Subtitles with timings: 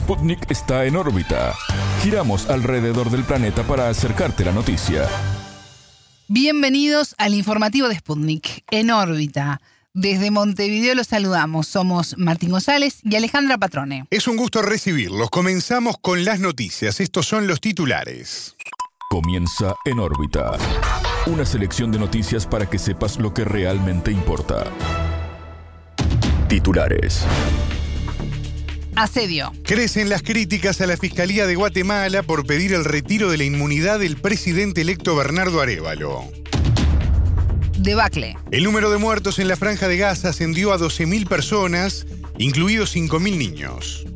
[0.00, 1.54] Sputnik está en órbita.
[2.02, 5.06] Giramos alrededor del planeta para acercarte la noticia.
[6.26, 9.60] Bienvenidos al informativo de Sputnik, en órbita.
[9.92, 11.66] Desde Montevideo los saludamos.
[11.66, 14.06] Somos Martín González y Alejandra Patrone.
[14.10, 15.28] Es un gusto recibirlos.
[15.28, 16.98] Comenzamos con las noticias.
[16.98, 18.56] Estos son los titulares.
[19.10, 20.52] Comienza en órbita.
[21.26, 24.64] Una selección de noticias para que sepas lo que realmente importa.
[26.48, 27.26] Titulares.
[28.96, 29.52] Asedio.
[29.64, 33.98] Crecen las críticas a la Fiscalía de Guatemala por pedir el retiro de la inmunidad
[33.98, 36.30] del presidente electo Bernardo Arevalo.
[37.78, 38.36] Debacle.
[38.50, 43.36] El número de muertos en la franja de Gaza ascendió a 12.000 personas, incluidos 5.000
[43.38, 44.06] niños.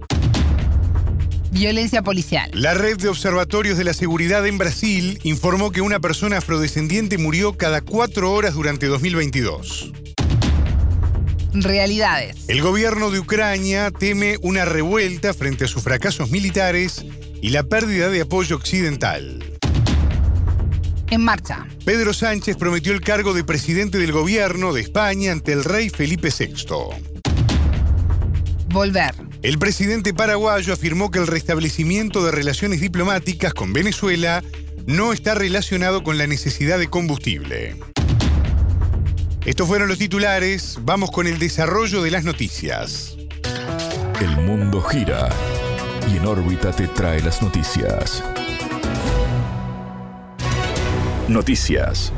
[1.51, 2.51] Violencia policial.
[2.53, 7.57] La red de observatorios de la seguridad en Brasil informó que una persona afrodescendiente murió
[7.57, 9.93] cada cuatro horas durante 2022.
[11.55, 12.49] Realidades.
[12.49, 17.05] El gobierno de Ucrania teme una revuelta frente a sus fracasos militares
[17.41, 19.45] y la pérdida de apoyo occidental.
[21.11, 21.67] En marcha.
[21.85, 26.31] Pedro Sánchez prometió el cargo de presidente del gobierno de España ante el rey Felipe
[26.37, 26.55] VI.
[28.69, 29.15] Volver.
[29.43, 34.43] El presidente paraguayo afirmó que el restablecimiento de relaciones diplomáticas con Venezuela
[34.87, 37.77] no está relacionado con la necesidad de combustible.
[39.45, 43.15] Estos fueron los titulares, vamos con el desarrollo de las noticias.
[44.19, 45.29] El mundo gira
[46.11, 48.25] y en órbita te trae las noticias.
[51.29, 52.11] Noticias.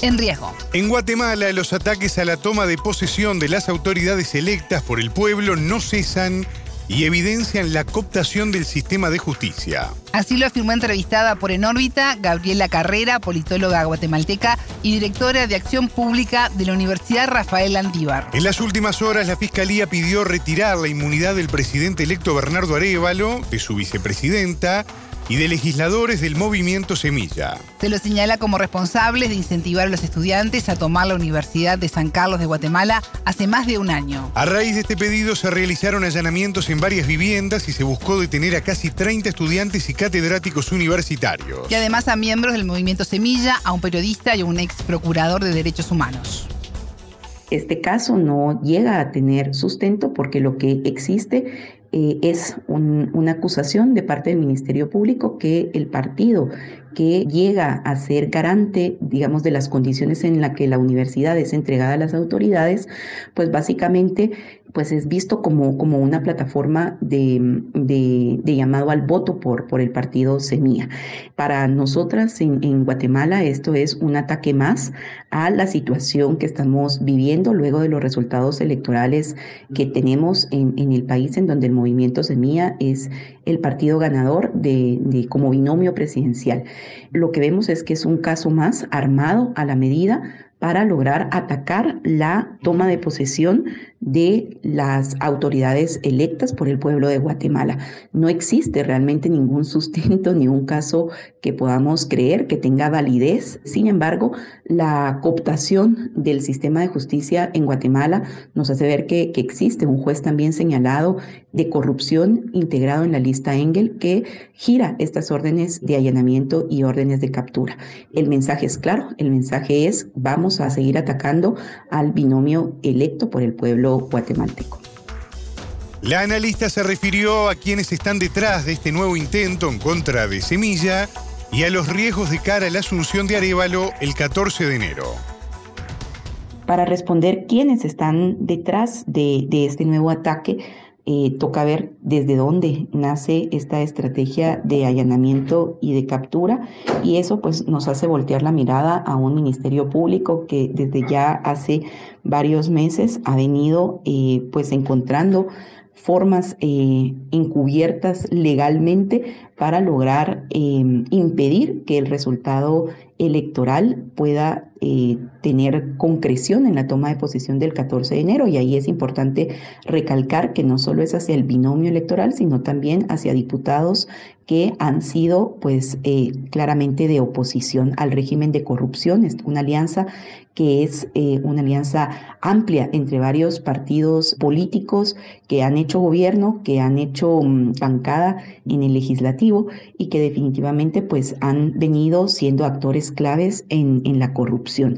[0.00, 0.52] En riesgo.
[0.72, 5.12] En Guatemala, los ataques a la toma de posesión de las autoridades electas por el
[5.12, 6.44] pueblo no cesan
[6.88, 9.90] y evidencian la cooptación del sistema de justicia.
[10.12, 15.88] Así lo afirmó entrevistada por En órbita Gabriela Carrera, politóloga guatemalteca y directora de Acción
[15.88, 18.28] Pública de la Universidad Rafael Andívar.
[18.32, 23.40] En las últimas horas, la Fiscalía pidió retirar la inmunidad del presidente electo Bernardo Arevalo,
[23.50, 24.84] de su vicepresidenta,
[25.28, 27.56] y de legisladores del movimiento Semilla.
[27.80, 31.88] Se lo señala como responsables de incentivar a los estudiantes a tomar la Universidad de
[31.88, 34.30] San Carlos de Guatemala hace más de un año.
[34.34, 38.56] A raíz de este pedido se realizaron allanamientos en varias viviendas y se buscó detener
[38.56, 41.70] a casi 30 estudiantes y catedráticos universitarios.
[41.70, 45.42] Y además a miembros del movimiento Semilla, a un periodista y a un ex procurador
[45.42, 46.48] de derechos humanos.
[47.50, 53.94] Este caso no llega a tener sustento porque lo que existe eh, es una acusación
[53.94, 56.48] de parte del Ministerio Público que el partido
[56.96, 61.52] que llega a ser garante, digamos, de las condiciones en las que la universidad es
[61.52, 62.88] entregada a las autoridades,
[63.34, 64.32] pues básicamente
[64.74, 69.90] pues es visto como, como una plataforma de, de, llamado al voto por, por el
[69.90, 70.88] partido Semilla.
[71.36, 74.92] Para nosotras en, Guatemala esto es un ataque más
[75.30, 79.36] a la situación que estamos viviendo luego de los resultados electorales
[79.74, 83.10] que tenemos en, en el país, en donde el movimiento Semilla es
[83.46, 86.64] el partido ganador de, de como binomio presidencial.
[87.12, 90.22] Lo que vemos es que es un caso más armado a la medida
[90.64, 93.66] para lograr atacar la toma de posesión
[94.04, 97.78] de las autoridades electas por el pueblo de Guatemala.
[98.12, 101.08] No existe realmente ningún sustento ni un caso
[101.40, 103.60] que podamos creer que tenga validez.
[103.64, 104.32] Sin embargo,
[104.64, 109.98] la cooptación del sistema de justicia en Guatemala nos hace ver que, que existe un
[109.98, 111.16] juez también señalado
[111.52, 117.20] de corrupción integrado en la lista Engel que gira estas órdenes de allanamiento y órdenes
[117.20, 117.78] de captura.
[118.12, 121.54] El mensaje es claro, el mensaje es vamos a seguir atacando
[121.90, 124.80] al binomio electo por el pueblo guatemalteco.
[126.02, 130.42] La analista se refirió a quienes están detrás de este nuevo intento en contra de
[130.42, 131.08] Semilla
[131.50, 135.14] y a los riesgos de cara a la asunción de Arevalo el 14 de enero.
[136.66, 140.58] Para responder quiénes están detrás de, de este nuevo ataque,
[141.06, 146.66] eh, toca ver desde dónde nace esta estrategia de allanamiento y de captura
[147.02, 151.32] y eso pues nos hace voltear la mirada a un ministerio público que desde ya
[151.32, 151.82] hace
[152.22, 155.48] varios meses ha venido eh, pues encontrando
[155.92, 166.66] formas eh, encubiertas legalmente para lograr impedir que el resultado electoral pueda eh, tener concreción
[166.66, 168.48] en la toma de posición del 14 de enero.
[168.48, 169.56] Y ahí es importante
[169.86, 174.08] recalcar que no solo es hacia el binomio electoral, sino también hacia diputados
[174.46, 180.06] que han sido pues eh, claramente de oposición al régimen de corrupción, es una alianza
[180.54, 182.10] que es eh, una alianza
[182.40, 185.16] amplia entre varios partidos políticos
[185.48, 188.36] que han hecho gobierno, que han hecho mm, bancada
[188.68, 189.43] en el legislativo
[189.98, 194.96] y que definitivamente pues han venido siendo actores claves en, en, la corrupción.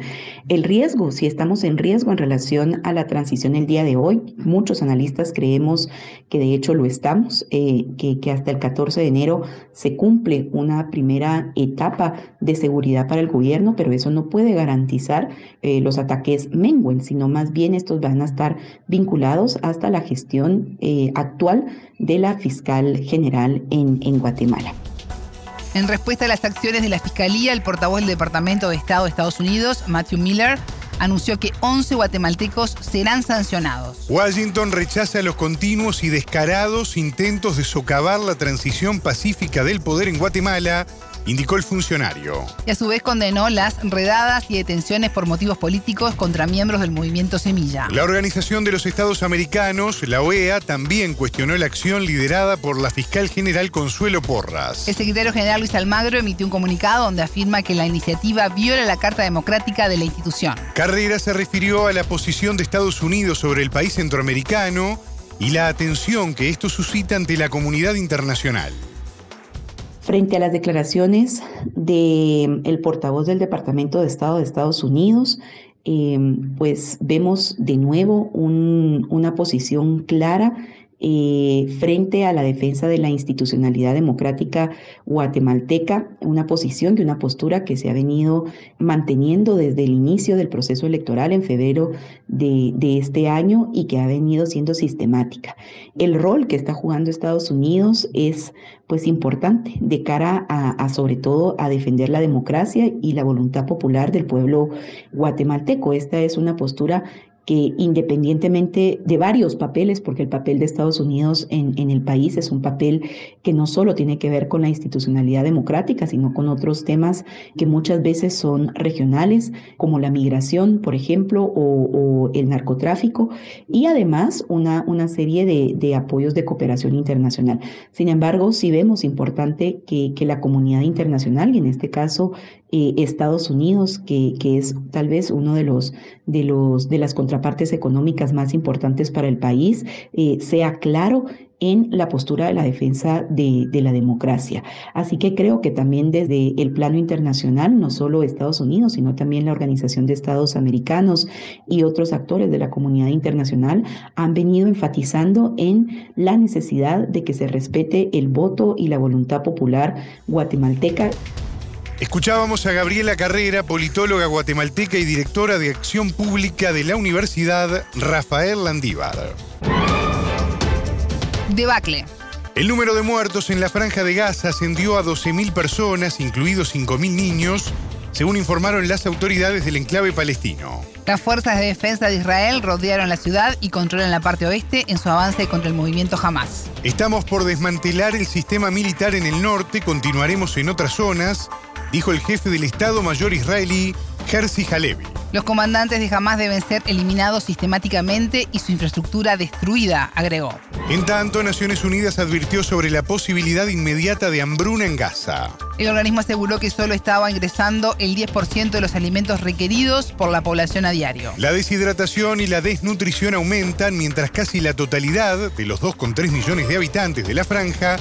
[0.49, 4.23] El riesgo, si estamos en riesgo en relación a la transición el día de hoy,
[4.37, 5.89] muchos analistas creemos
[6.29, 10.49] que de hecho lo estamos, eh, que, que hasta el 14 de enero se cumple
[10.53, 15.29] una primera etapa de seguridad para el gobierno, pero eso no puede garantizar
[15.63, 18.57] eh, los ataques menguen, sino más bien estos van a estar
[18.87, 21.67] vinculados hasta la gestión eh, actual
[21.99, 24.36] de la fiscal general en, en Guatemala.
[25.75, 29.11] En respuesta a las acciones de la Fiscalía, el portavoz del Departamento de Estado de
[29.11, 30.59] Estados Unidos, Matthew Miller,
[30.99, 34.07] anunció que 11 guatemaltecos serán sancionados.
[34.09, 40.19] Washington rechaza los continuos y descarados intentos de socavar la transición pacífica del poder en
[40.19, 40.87] Guatemala
[41.27, 42.47] indicó el funcionario.
[42.67, 46.91] Y a su vez condenó las redadas y detenciones por motivos políticos contra miembros del
[46.91, 47.89] movimiento Semilla.
[47.91, 52.91] La Organización de los Estados Americanos, la OEA, también cuestionó la acción liderada por la
[52.91, 54.89] fiscal general Consuelo Porras.
[54.89, 58.97] El secretario general Luis Almagro emitió un comunicado donde afirma que la iniciativa viola la
[58.97, 60.55] Carta Democrática de la institución.
[60.75, 65.01] Carrera se refirió a la posición de Estados Unidos sobre el país centroamericano
[65.39, 68.73] y la atención que esto suscita ante la comunidad internacional.
[70.07, 71.43] Frente a las declaraciones
[71.75, 75.41] del el portavoz del Departamento de Estado de Estados Unidos,
[75.85, 76.17] eh,
[76.57, 80.57] pues vemos de nuevo un, una posición clara
[80.99, 84.71] eh, frente a la defensa de la institucionalidad democrática
[85.05, 88.47] guatemalteca, una posición y una postura que se ha venido
[88.79, 91.93] manteniendo desde el inicio del proceso electoral en febrero
[92.29, 95.57] de, este año y que ha venido siendo sistemática.
[95.99, 98.55] El rol que está jugando Estados Unidos es
[98.87, 103.67] pues importante de cara a, a, sobre todo a defender la democracia y la voluntad
[103.67, 104.71] popular del pueblo
[105.13, 105.93] guatemalteco.
[105.93, 107.05] Esta es una postura
[107.47, 112.37] que independientemente de varios papeles, porque el papel de Estados Unidos en, en, el país
[112.37, 113.09] es un papel
[113.43, 117.25] que no solo tiene que ver con la institucionalidad democrática, sino con otros temas
[117.57, 123.31] que muchas veces son regionales, como la migración, por ejemplo, o, el narcotráfico,
[123.69, 127.61] y además una, una serie de, de, apoyos de cooperación internacional.
[127.93, 132.33] Sin embargo, sí vemos importante que, que la comunidad internacional, y en este caso
[132.73, 135.95] eh, Estados Unidos, que, que, es tal vez uno de los
[136.27, 141.27] de los de las contrapartes económicas más importantes para el país, eh, sea claro
[141.61, 144.63] en la postura de la defensa de, de, la democracia.
[144.95, 149.47] Así que creo que también desde el plano internacional, no solo Estados Unidos, sino también
[149.47, 151.29] la Organización de Estados Americanos
[151.67, 153.85] y otros actores de la comunidad internacional
[154.17, 159.43] han venido enfatizando en la necesidad de que se respete el voto y la voluntad
[159.43, 159.95] popular
[160.27, 161.11] guatemalteca.
[162.01, 168.65] Escuchábamos a Gabriela Carrera, politóloga guatemalteca y directora de Acción Pública de la Universidad Rafael
[168.65, 169.35] Landívar.
[171.49, 172.05] Debacle.
[172.55, 177.11] El número de muertos en la franja de Gaza ascendió a 12.000 personas, incluidos 5.000
[177.13, 177.73] niños,
[178.13, 180.83] según informaron las autoridades del enclave palestino.
[181.07, 184.99] Las fuerzas de defensa de Israel rodearon la ciudad y controlan la parte oeste en
[184.99, 186.67] su avance contra el movimiento Hamas.
[186.83, 191.49] Estamos por desmantelar el sistema militar en el norte, continuaremos en otras zonas,
[191.93, 193.95] dijo el jefe del Estado Mayor israelí,
[194.31, 195.05] Herzi Halevi.
[195.33, 200.59] Los comandantes de Hamas deben ser eliminados sistemáticamente y su infraestructura destruida, agregó.
[200.89, 205.51] En tanto, Naciones Unidas advirtió sobre la posibilidad inmediata de hambruna en Gaza.
[205.79, 210.43] El organismo aseguró que solo estaba ingresando el 10% de los alimentos requeridos por la
[210.43, 211.33] población a diario.
[211.37, 216.77] La deshidratación y la desnutrición aumentan mientras casi la totalidad de los 2,3 millones de
[216.77, 217.97] habitantes de la franja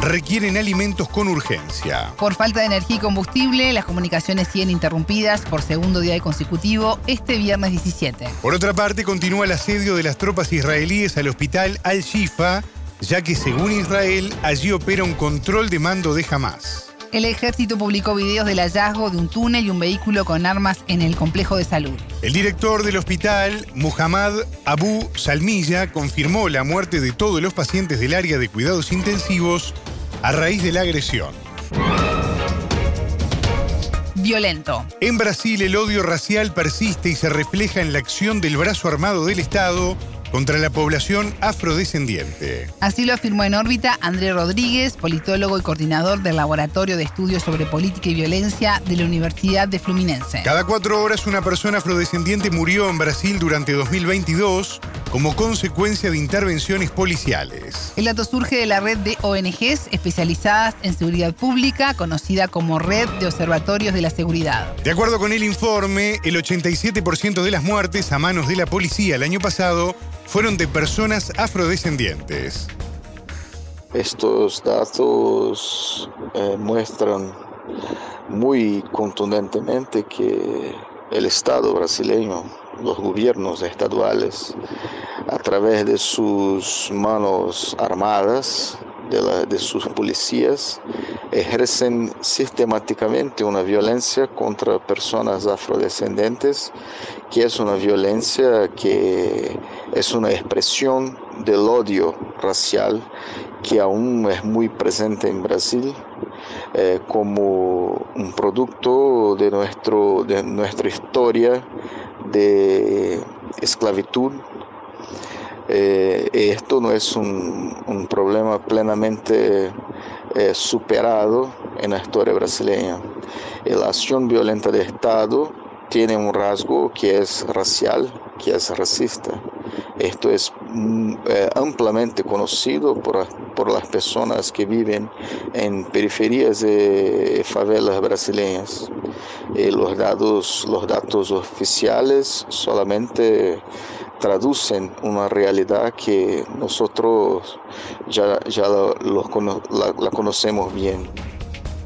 [0.00, 2.12] requieren alimentos con urgencia.
[2.16, 7.36] Por falta de energía y combustible, las comunicaciones siguen interrumpidas por segundo día consecutivo este
[7.38, 8.28] viernes 17.
[8.42, 12.62] Por otra parte, continúa el asedio de las tropas israelíes al hospital Al-Shifa,
[13.00, 16.88] ya que según Israel, allí opera un control de mando de Hamas.
[17.10, 21.00] El ejército publicó videos del hallazgo de un túnel y un vehículo con armas en
[21.00, 21.94] el complejo de salud.
[22.20, 24.34] El director del hospital, Muhammad
[24.66, 29.72] Abu Salmilla, confirmó la muerte de todos los pacientes del área de cuidados intensivos
[30.22, 31.34] a raíz de la agresión.
[34.16, 34.84] Violento.
[35.00, 39.24] En Brasil el odio racial persiste y se refleja en la acción del brazo armado
[39.24, 39.96] del Estado
[40.30, 42.68] contra la población afrodescendiente.
[42.80, 47.66] Así lo afirmó en órbita André Rodríguez, politólogo y coordinador del Laboratorio de Estudios sobre
[47.66, 50.42] Política y Violencia de la Universidad de Fluminense.
[50.44, 54.80] Cada cuatro horas una persona afrodescendiente murió en Brasil durante 2022
[55.10, 57.92] como consecuencia de intervenciones policiales.
[57.96, 63.08] El dato surge de la red de ONGs especializadas en seguridad pública, conocida como Red
[63.20, 64.76] de Observatorios de la Seguridad.
[64.84, 69.16] De acuerdo con el informe, el 87% de las muertes a manos de la policía
[69.16, 69.96] el año pasado
[70.28, 72.68] fueron de personas afrodescendientes.
[73.94, 77.32] Estos datos eh, muestran
[78.28, 80.74] muy contundentemente que
[81.12, 82.44] el Estado brasileño,
[82.82, 84.54] los gobiernos estaduales,
[85.28, 88.76] a través de sus manos armadas,
[89.08, 90.80] de, sus policías,
[91.32, 96.72] ejercen sistemáticamente una violencia contra personas afrodescendentes,
[97.30, 99.58] que es una violencia que
[99.94, 103.02] es una expresión del odio racial
[103.62, 105.94] que aún es muy presente en Brasil
[106.74, 111.64] eh, como un producto de, nuestro, de nuestra historia
[112.30, 113.20] de
[113.60, 114.32] esclavitud.
[115.70, 119.70] Eh, esto no es un, problema plenamente
[120.34, 122.98] eh, superado en la historia brasileña.
[123.66, 125.52] La acción violenta del Estado
[125.90, 129.42] tiene un rasgo que es racial, que es racista.
[129.98, 135.10] Esto es mm, eh, ampliamente conocido por, por, las personas que viven
[135.52, 138.90] en periferias de favelas brasileñas.
[139.54, 143.60] Y los, datos, los datos oficiales solamente
[144.18, 147.58] traducen una realidad que nosotros
[148.08, 151.08] ya, ya la conocemos bien.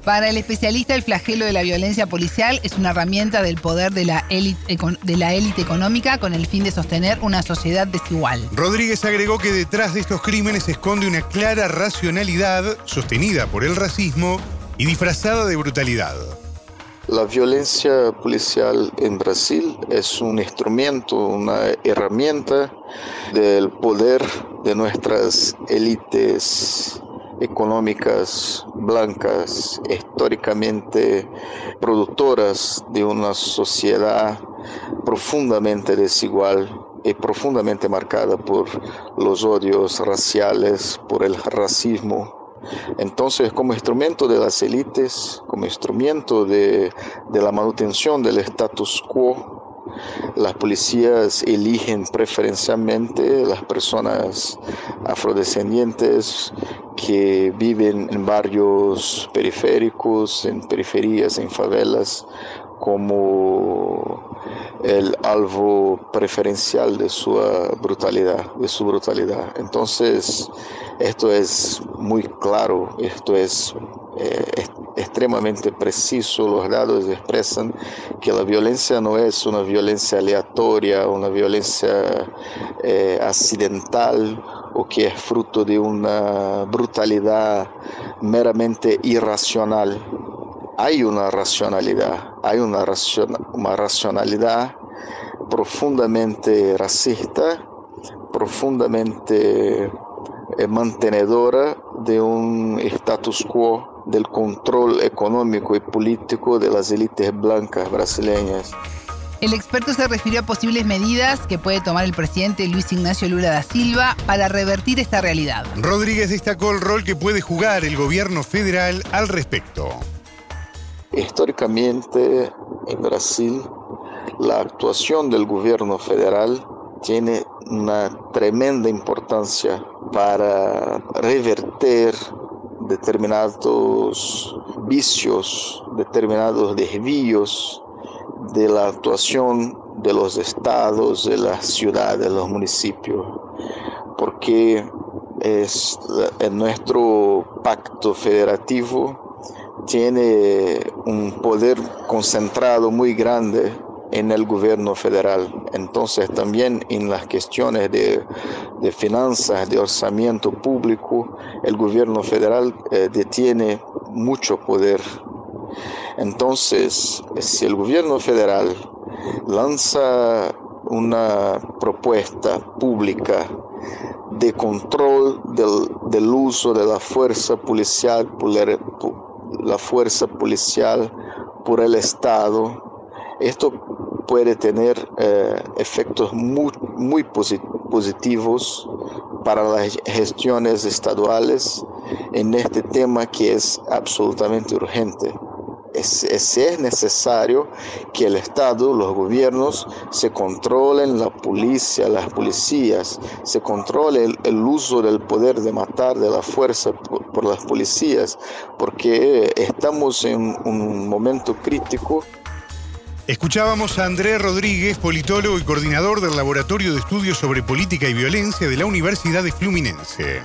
[0.05, 4.05] Para el especialista, el flagelo de la violencia policial es una herramienta del poder de
[4.05, 8.49] la élite de la élite económica con el fin de sostener una sociedad desigual.
[8.53, 13.77] Rodríguez agregó que detrás de estos crímenes se esconde una clara racionalidad sostenida por el
[13.77, 14.41] racismo
[14.77, 16.17] y disfrazada de brutalidad.
[17.09, 22.73] La violencia policial en Brasil es un instrumento, una herramienta
[23.35, 24.23] del poder
[24.63, 27.03] de nuestras élites
[27.41, 31.29] económicas blancas, históricamente
[31.81, 34.39] productoras de una sociedad
[35.05, 36.71] profundamente desigual
[37.03, 38.69] y profundamente marcada por
[39.19, 42.42] los odios raciales, por el racismo.
[42.99, 46.93] Entonces, como instrumento de las élites, como instrumento de,
[47.33, 49.85] la manutención del status quo,
[50.37, 54.59] las policías eligen preferencialmente las personas
[55.05, 56.53] afrodescendientes
[56.97, 62.27] que viven en barrios periféricos, en periferias, en favelas,
[62.79, 64.32] como
[64.83, 67.41] el alvo preferencial de su
[67.81, 69.55] brutalidad, de su brutalidad.
[69.57, 70.51] Entonces,
[70.99, 73.75] esto es muy claro, esto es
[74.19, 77.73] eh, extremadamente preciso, los datos expresan
[78.21, 82.29] que la violencia no es una violencia aleatoria, una violencia
[82.83, 84.43] eh, accidental
[84.75, 87.69] o que es fruto de una brutalidad
[88.21, 89.99] meramente irracional.
[90.77, 92.85] Hay una racionalidad, hay una,
[93.53, 94.75] una racionalidad
[95.51, 97.65] profundamente racista,
[98.33, 99.91] profundamente
[100.59, 107.91] eh, mantenedora de un status quo del control económico y político de las élites blancas
[107.91, 108.73] brasileñas.
[109.41, 113.51] El experto se refirió a posibles medidas que puede tomar el presidente Luis Ignacio Lula
[113.51, 115.67] da Silva para revertir esta realidad.
[115.77, 119.89] Rodríguez destacó el rol que puede jugar el gobierno federal al respecto.
[121.13, 122.51] Históricamente
[122.87, 123.63] en Brasil
[124.39, 126.65] la actuación del gobierno federal
[127.03, 132.15] tiene una tremenda importancia para reverter
[132.89, 137.83] determinados vicios, determinados desvíos
[138.55, 143.25] de la actuación de los estados, de las ciudades, de los municipios,
[144.17, 144.85] porque
[145.41, 145.99] es,
[146.39, 149.22] en nuestro pacto federativo
[149.87, 153.73] tiene un poder concentrado muy grande
[154.13, 155.53] en el gobierno federal.
[155.73, 158.25] Entonces también en las cuestiones de,
[158.81, 165.01] de finanzas, de orçamiento público, el gobierno federal eh, detiene mucho poder.
[166.19, 168.77] Entonces, si el gobierno federal
[169.47, 173.47] lanza una propuesta pública
[174.33, 178.29] de control del, del uso de la fuerza policial,
[179.63, 181.13] la fuerza policial
[181.65, 183.07] por el Estado,
[183.41, 183.73] esto
[184.27, 188.89] puede tener eh, efectos muy, muy positivos
[189.45, 191.85] para las gestiones estaduales
[192.33, 195.35] en este tema que es absolutamente urgente.
[196.03, 197.69] Es, es, necesario
[198.13, 205.01] que el Estado, los gobiernos, se controlen la policía, las policías, se controle el, uso
[205.01, 208.37] del poder de matar, de la fuerza por, por las policías,
[208.81, 212.25] porque estamos en un momento crítico.
[213.29, 218.69] Escuchábamos a Andrés Rodríguez, politólogo y coordinador del Laboratorio de Estudios sobre Política y Violencia
[218.69, 220.43] de la Universidad de Fluminense.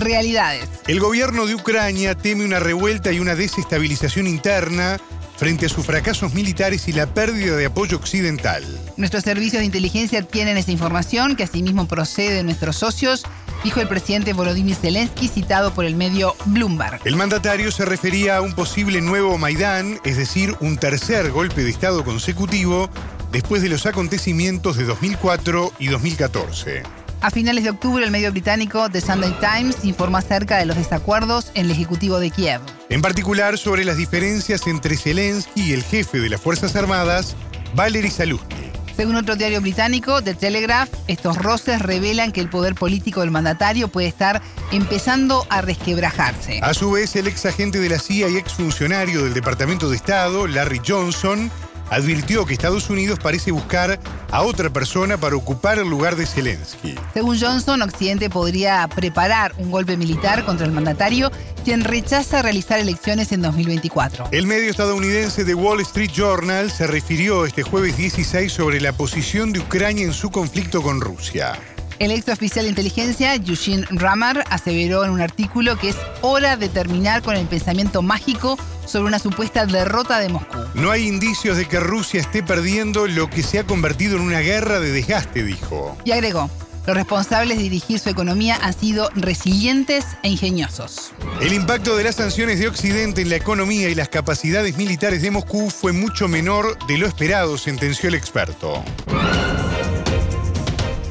[0.00, 0.68] Realidades.
[0.86, 4.98] El gobierno de Ucrania teme una revuelta y una desestabilización interna
[5.36, 8.64] frente a sus fracasos militares y la pérdida de apoyo occidental.
[8.96, 13.24] Nuestros servicios de inteligencia tienen esa información, que asimismo procede de nuestros socios,
[13.62, 17.00] dijo el presidente Volodymyr Zelensky, citado por el medio Bloomberg.
[17.04, 21.70] El mandatario se refería a un posible nuevo Maidán, es decir, un tercer golpe de
[21.70, 22.88] Estado consecutivo,
[23.32, 27.03] después de los acontecimientos de 2004 y 2014.
[27.24, 31.52] A finales de octubre, el medio británico The Sunday Times informó acerca de los desacuerdos
[31.54, 32.60] en el Ejecutivo de Kiev.
[32.90, 37.34] En particular sobre las diferencias entre Zelensky y el jefe de las Fuerzas Armadas,
[37.74, 38.70] Valery Saluzny.
[38.94, 43.88] Según otro diario británico, The Telegraph, estos roces revelan que el poder político del mandatario
[43.88, 46.60] puede estar empezando a resquebrajarse.
[46.62, 49.96] A su vez, el ex agente de la CIA y ex funcionario del Departamento de
[49.96, 51.50] Estado, Larry Johnson,
[51.90, 53.98] advirtió que Estados Unidos parece buscar
[54.30, 56.94] a otra persona para ocupar el lugar de Zelensky.
[57.12, 61.30] Según Johnson, Occidente podría preparar un golpe militar contra el mandatario,
[61.64, 64.28] quien rechaza realizar elecciones en 2024.
[64.32, 69.52] El medio estadounidense The Wall Street Journal se refirió este jueves 16 sobre la posición
[69.52, 71.58] de Ucrania en su conflicto con Rusia.
[72.00, 76.68] El ex oficial de inteligencia, Eugene Ramar, aseveró en un artículo que es hora de
[76.68, 78.58] terminar con el pensamiento mágico
[78.94, 80.56] sobre una supuesta derrota de Moscú.
[80.74, 84.38] No hay indicios de que Rusia esté perdiendo lo que se ha convertido en una
[84.38, 85.98] guerra de desgaste, dijo.
[86.04, 86.48] Y agregó,
[86.86, 91.12] los responsables de dirigir su economía han sido resilientes e ingeniosos.
[91.40, 95.32] El impacto de las sanciones de Occidente en la economía y las capacidades militares de
[95.32, 98.84] Moscú fue mucho menor de lo esperado, sentenció el experto.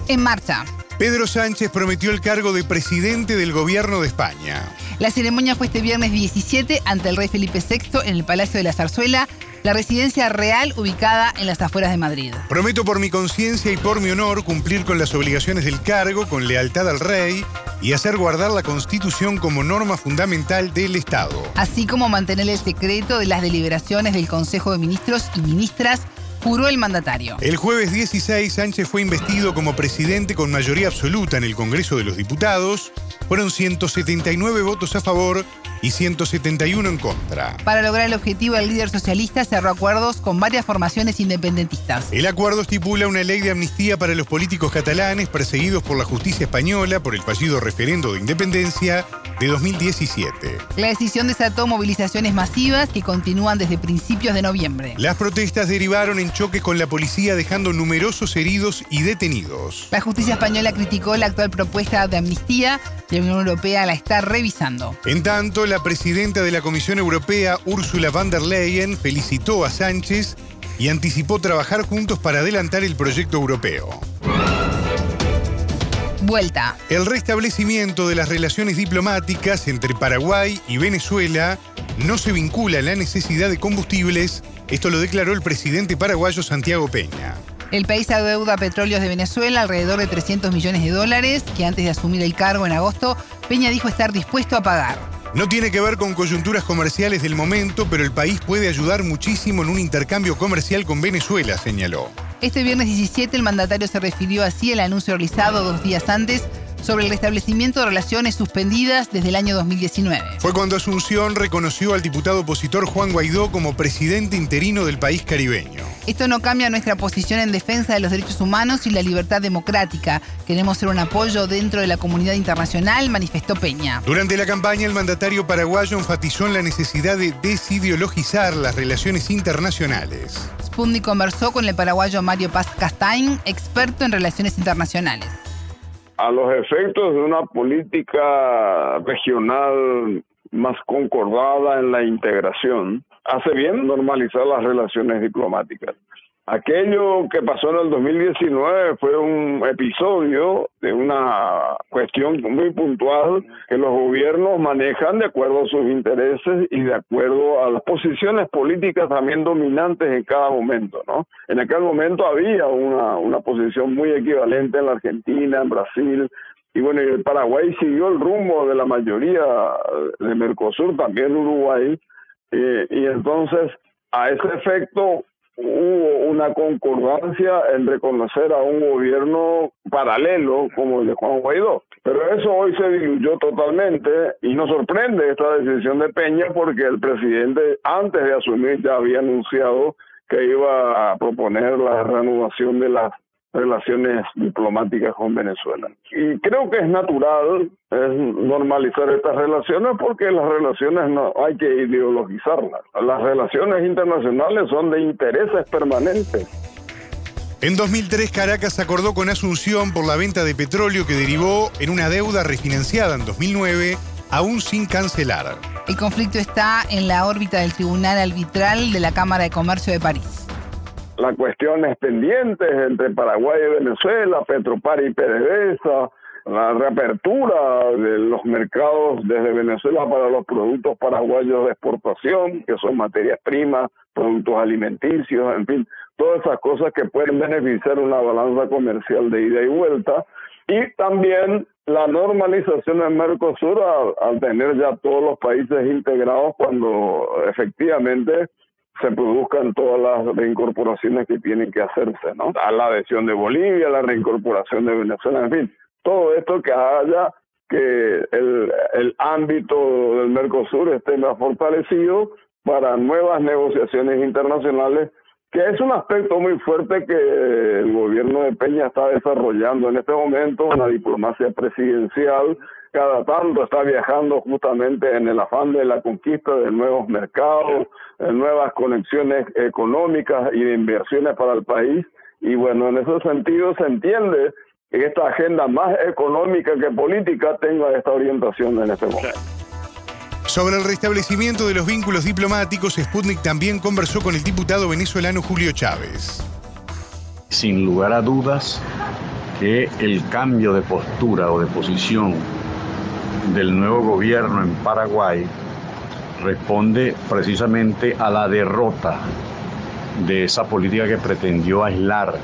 [0.08, 0.64] En marcha.
[0.98, 4.64] Pedro Sánchez prometió el cargo de presidente del gobierno de España.
[5.04, 8.64] La ceremonia fue este viernes 17 ante el rey Felipe VI en el Palacio de
[8.64, 9.28] la Zarzuela,
[9.64, 12.34] la residencia real ubicada en las afueras de Madrid.
[12.48, 16.48] Prometo por mi conciencia y por mi honor cumplir con las obligaciones del cargo con
[16.48, 17.44] lealtad al rey
[17.82, 21.52] y hacer guardar la Constitución como norma fundamental del Estado.
[21.56, 26.04] Así como mantener el secreto de las deliberaciones del Consejo de Ministros y Ministras
[26.44, 27.38] juró el mandatario.
[27.40, 32.04] El jueves 16, Sánchez fue investido como presidente con mayoría absoluta en el Congreso de
[32.04, 32.92] los Diputados.
[33.28, 35.46] Fueron 179 votos a favor
[35.84, 37.58] y 171 en contra.
[37.66, 42.06] Para lograr el objetivo, el líder socialista cerró acuerdos con varias formaciones independentistas.
[42.12, 46.46] El acuerdo estipula una ley de amnistía para los políticos catalanes perseguidos por la justicia
[46.46, 49.06] española por el fallido referendo de independencia
[49.42, 50.58] de 2017.
[50.78, 54.94] La decisión desató movilizaciones masivas que continúan desde principios de noviembre.
[54.98, 59.90] Las protestas derivaron en choques con la policía dejando numerosos heridos y detenidos.
[59.92, 64.22] La justicia española criticó la actual propuesta de amnistía y la Unión Europea la está
[64.22, 64.96] revisando.
[65.06, 70.36] En tanto, la presidenta de la Comisión Europea, Ursula von der Leyen, felicitó a Sánchez
[70.78, 74.00] y anticipó trabajar juntos para adelantar el proyecto europeo.
[76.22, 76.78] Vuelta.
[76.92, 81.58] El restablecimiento de las relaciones diplomáticas entre Paraguay y Venezuela
[82.06, 86.88] no se vincula a la necesidad de combustibles, esto lo declaró el presidente paraguayo Santiago
[86.88, 87.34] Peña.
[87.72, 91.84] El país adeuda a petróleos de Venezuela alrededor de 300 millones de dólares, que antes
[91.84, 93.18] de asumir el cargo en agosto,
[93.50, 95.23] Peña dijo estar dispuesto a pagar.
[95.36, 99.64] No tiene que ver con coyunturas comerciales del momento, pero el país puede ayudar muchísimo
[99.64, 102.12] en un intercambio comercial con Venezuela, señaló.
[102.42, 106.44] Este viernes 17 el mandatario se refirió así al anuncio realizado dos días antes
[106.84, 110.22] sobre el restablecimiento de relaciones suspendidas desde el año 2019.
[110.40, 115.82] Fue cuando Asunción reconoció al diputado opositor Juan Guaidó como presidente interino del país caribeño.
[116.06, 120.22] Esto no cambia nuestra posición en defensa de los derechos humanos y la libertad democrática.
[120.46, 124.02] Queremos ser un apoyo dentro de la comunidad internacional, manifestó Peña.
[124.06, 130.34] Durante la campaña, el mandatario paraguayo enfatizó en la necesidad de desideologizar las relaciones internacionales.
[130.66, 135.43] Spundi conversó con el paraguayo Mario Paz Castain, experto en relaciones internacionales
[136.24, 144.48] a los efectos de una política regional más concordada en la integración, hace bien normalizar
[144.48, 145.96] las relaciones diplomáticas.
[146.46, 153.78] Aquello que pasó en el 2019 fue un episodio de una cuestión muy puntual que
[153.78, 159.08] los gobiernos manejan de acuerdo a sus intereses y de acuerdo a las posiciones políticas
[159.08, 161.28] también dominantes en cada momento, ¿no?
[161.48, 166.30] En aquel momento había una, una posición muy equivalente en la Argentina, en Brasil,
[166.74, 169.44] y bueno, el Paraguay siguió el rumbo de la mayoría
[170.20, 171.98] de Mercosur, también Uruguay,
[172.52, 173.72] eh, y entonces
[174.12, 175.24] a ese efecto
[175.58, 181.84] hubo una concordancia en reconocer a un gobierno paralelo como el de Juan Guaidó.
[182.04, 184.10] Pero eso hoy se diluyó totalmente
[184.42, 189.20] y nos sorprende esta decisión de Peña porque el presidente antes de asumir ya había
[189.20, 189.96] anunciado
[190.28, 193.14] que iba a proponer la reanudación de las
[193.54, 195.88] relaciones diplomáticas con Venezuela.
[196.12, 201.66] Y creo que es natural es normalizar estas relaciones porque las relaciones no hay que
[201.66, 202.82] ideologizarlas.
[203.00, 206.48] Las relaciones internacionales son de intereses permanentes.
[207.62, 212.10] En 2003 Caracas acordó con Asunción por la venta de petróleo que derivó en una
[212.10, 213.96] deuda refinanciada en 2009
[214.32, 215.58] aún sin cancelar.
[215.88, 220.00] El conflicto está en la órbita del Tribunal Arbitral de la Cámara de Comercio de
[220.00, 220.43] París
[221.18, 226.10] las cuestiones pendientes entre Paraguay y Venezuela, Petropar y PDVSA,
[226.46, 232.98] la reapertura de los mercados desde Venezuela para los productos paraguayos de exportación, que son
[232.98, 239.30] materias primas, productos alimenticios, en fin, todas esas cosas que pueden beneficiar una balanza comercial
[239.30, 240.26] de ida y vuelta.
[240.68, 243.82] Y también la normalización en Mercosur
[244.22, 248.48] al tener ya todos los países integrados cuando efectivamente
[249.02, 252.52] se produzcan todas las reincorporaciones que tienen que hacerse, ¿no?
[252.62, 257.30] A la adhesión de Bolivia, la reincorporación de Venezuela, en fin, todo esto que haya
[257.70, 262.32] que el, el ámbito del Mercosur esté más fortalecido
[262.64, 265.12] para nuevas negociaciones internacionales,
[265.52, 270.12] que es un aspecto muy fuerte que el gobierno de Peña está desarrollando en este
[270.12, 272.58] momento, una diplomacia presidencial
[272.94, 277.88] cada tanto está viajando justamente en el afán de la conquista de nuevos mercados,
[278.20, 282.06] de nuevas conexiones económicas y de inversiones para el país.
[282.40, 284.54] Y bueno, en ese sentido se entiende
[284.92, 289.40] que esta agenda más económica que política tenga esta orientación en este momento.
[290.46, 295.72] Sobre el restablecimiento de los vínculos diplomáticos, Sputnik también conversó con el diputado venezolano Julio
[295.72, 296.46] Chávez.
[297.50, 298.80] Sin lugar a dudas
[299.60, 302.36] que el cambio de postura o de posición
[303.52, 305.46] del nuevo gobierno en Paraguay
[306.44, 309.20] responde precisamente a la derrota
[310.26, 312.36] de esa política que pretendió aislar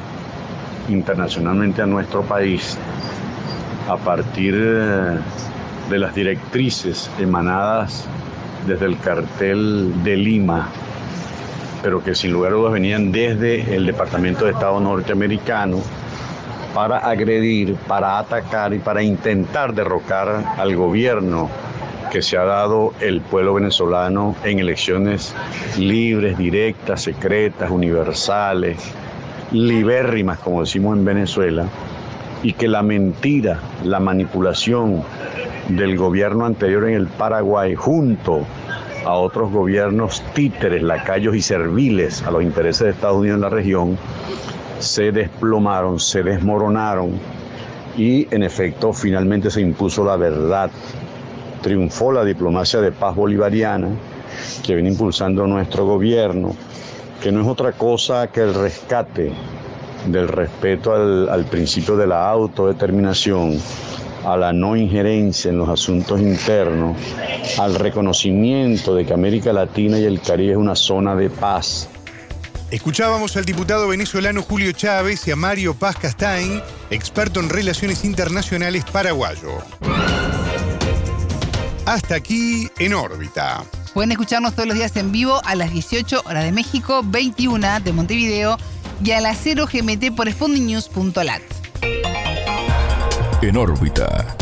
[0.90, 2.78] internacionalmente a nuestro país
[3.88, 8.06] a partir de las directrices emanadas
[8.68, 10.68] desde el cartel de Lima,
[11.82, 15.82] pero que sin lugar a dudas venían desde el Departamento de Estado norteamericano
[16.74, 21.50] para agredir, para atacar y para intentar derrocar al gobierno
[22.12, 25.36] que se ha dado el pueblo venezolano en elecciones
[25.78, 28.78] libres, directas, secretas, universales,
[29.52, 31.68] libérrimas, como decimos en Venezuela,
[32.42, 35.04] y que la mentira, la manipulación
[35.68, 38.46] del gobierno anterior en el Paraguay junto
[39.06, 43.50] a otros gobiernos títeres, lacayos y serviles a los intereses de Estados Unidos en la
[43.50, 43.98] región,
[44.80, 47.20] se desplomaron, se desmoronaron
[47.98, 50.72] y en efecto finalmente se impuso la verdad.
[51.62, 53.90] Triunfó la diplomacia de paz bolivariana
[54.66, 56.56] que viene impulsando nuestro gobierno,
[57.22, 59.34] que no es otra cosa que el rescate
[60.08, 63.58] del respeto al, al principio de la autodeterminación,
[64.26, 66.96] a la no injerencia en los asuntos internos,
[67.60, 71.90] al reconocimiento de que América Latina y el Caribe es una zona de paz
[72.72, 78.86] Escuchábamos al diputado venezolano Julio Chávez y a Mario Paz Castain, experto en relaciones internacionales
[78.92, 79.58] paraguayo.
[81.86, 83.64] Hasta aquí en órbita.
[83.96, 87.92] Pueden escucharnos todos los días en vivo a las 18 horas de México, 21 de
[87.92, 88.58] Montevideo
[89.04, 91.42] y a las 0 GMT por spondingnews.lat.
[93.42, 94.38] En órbita.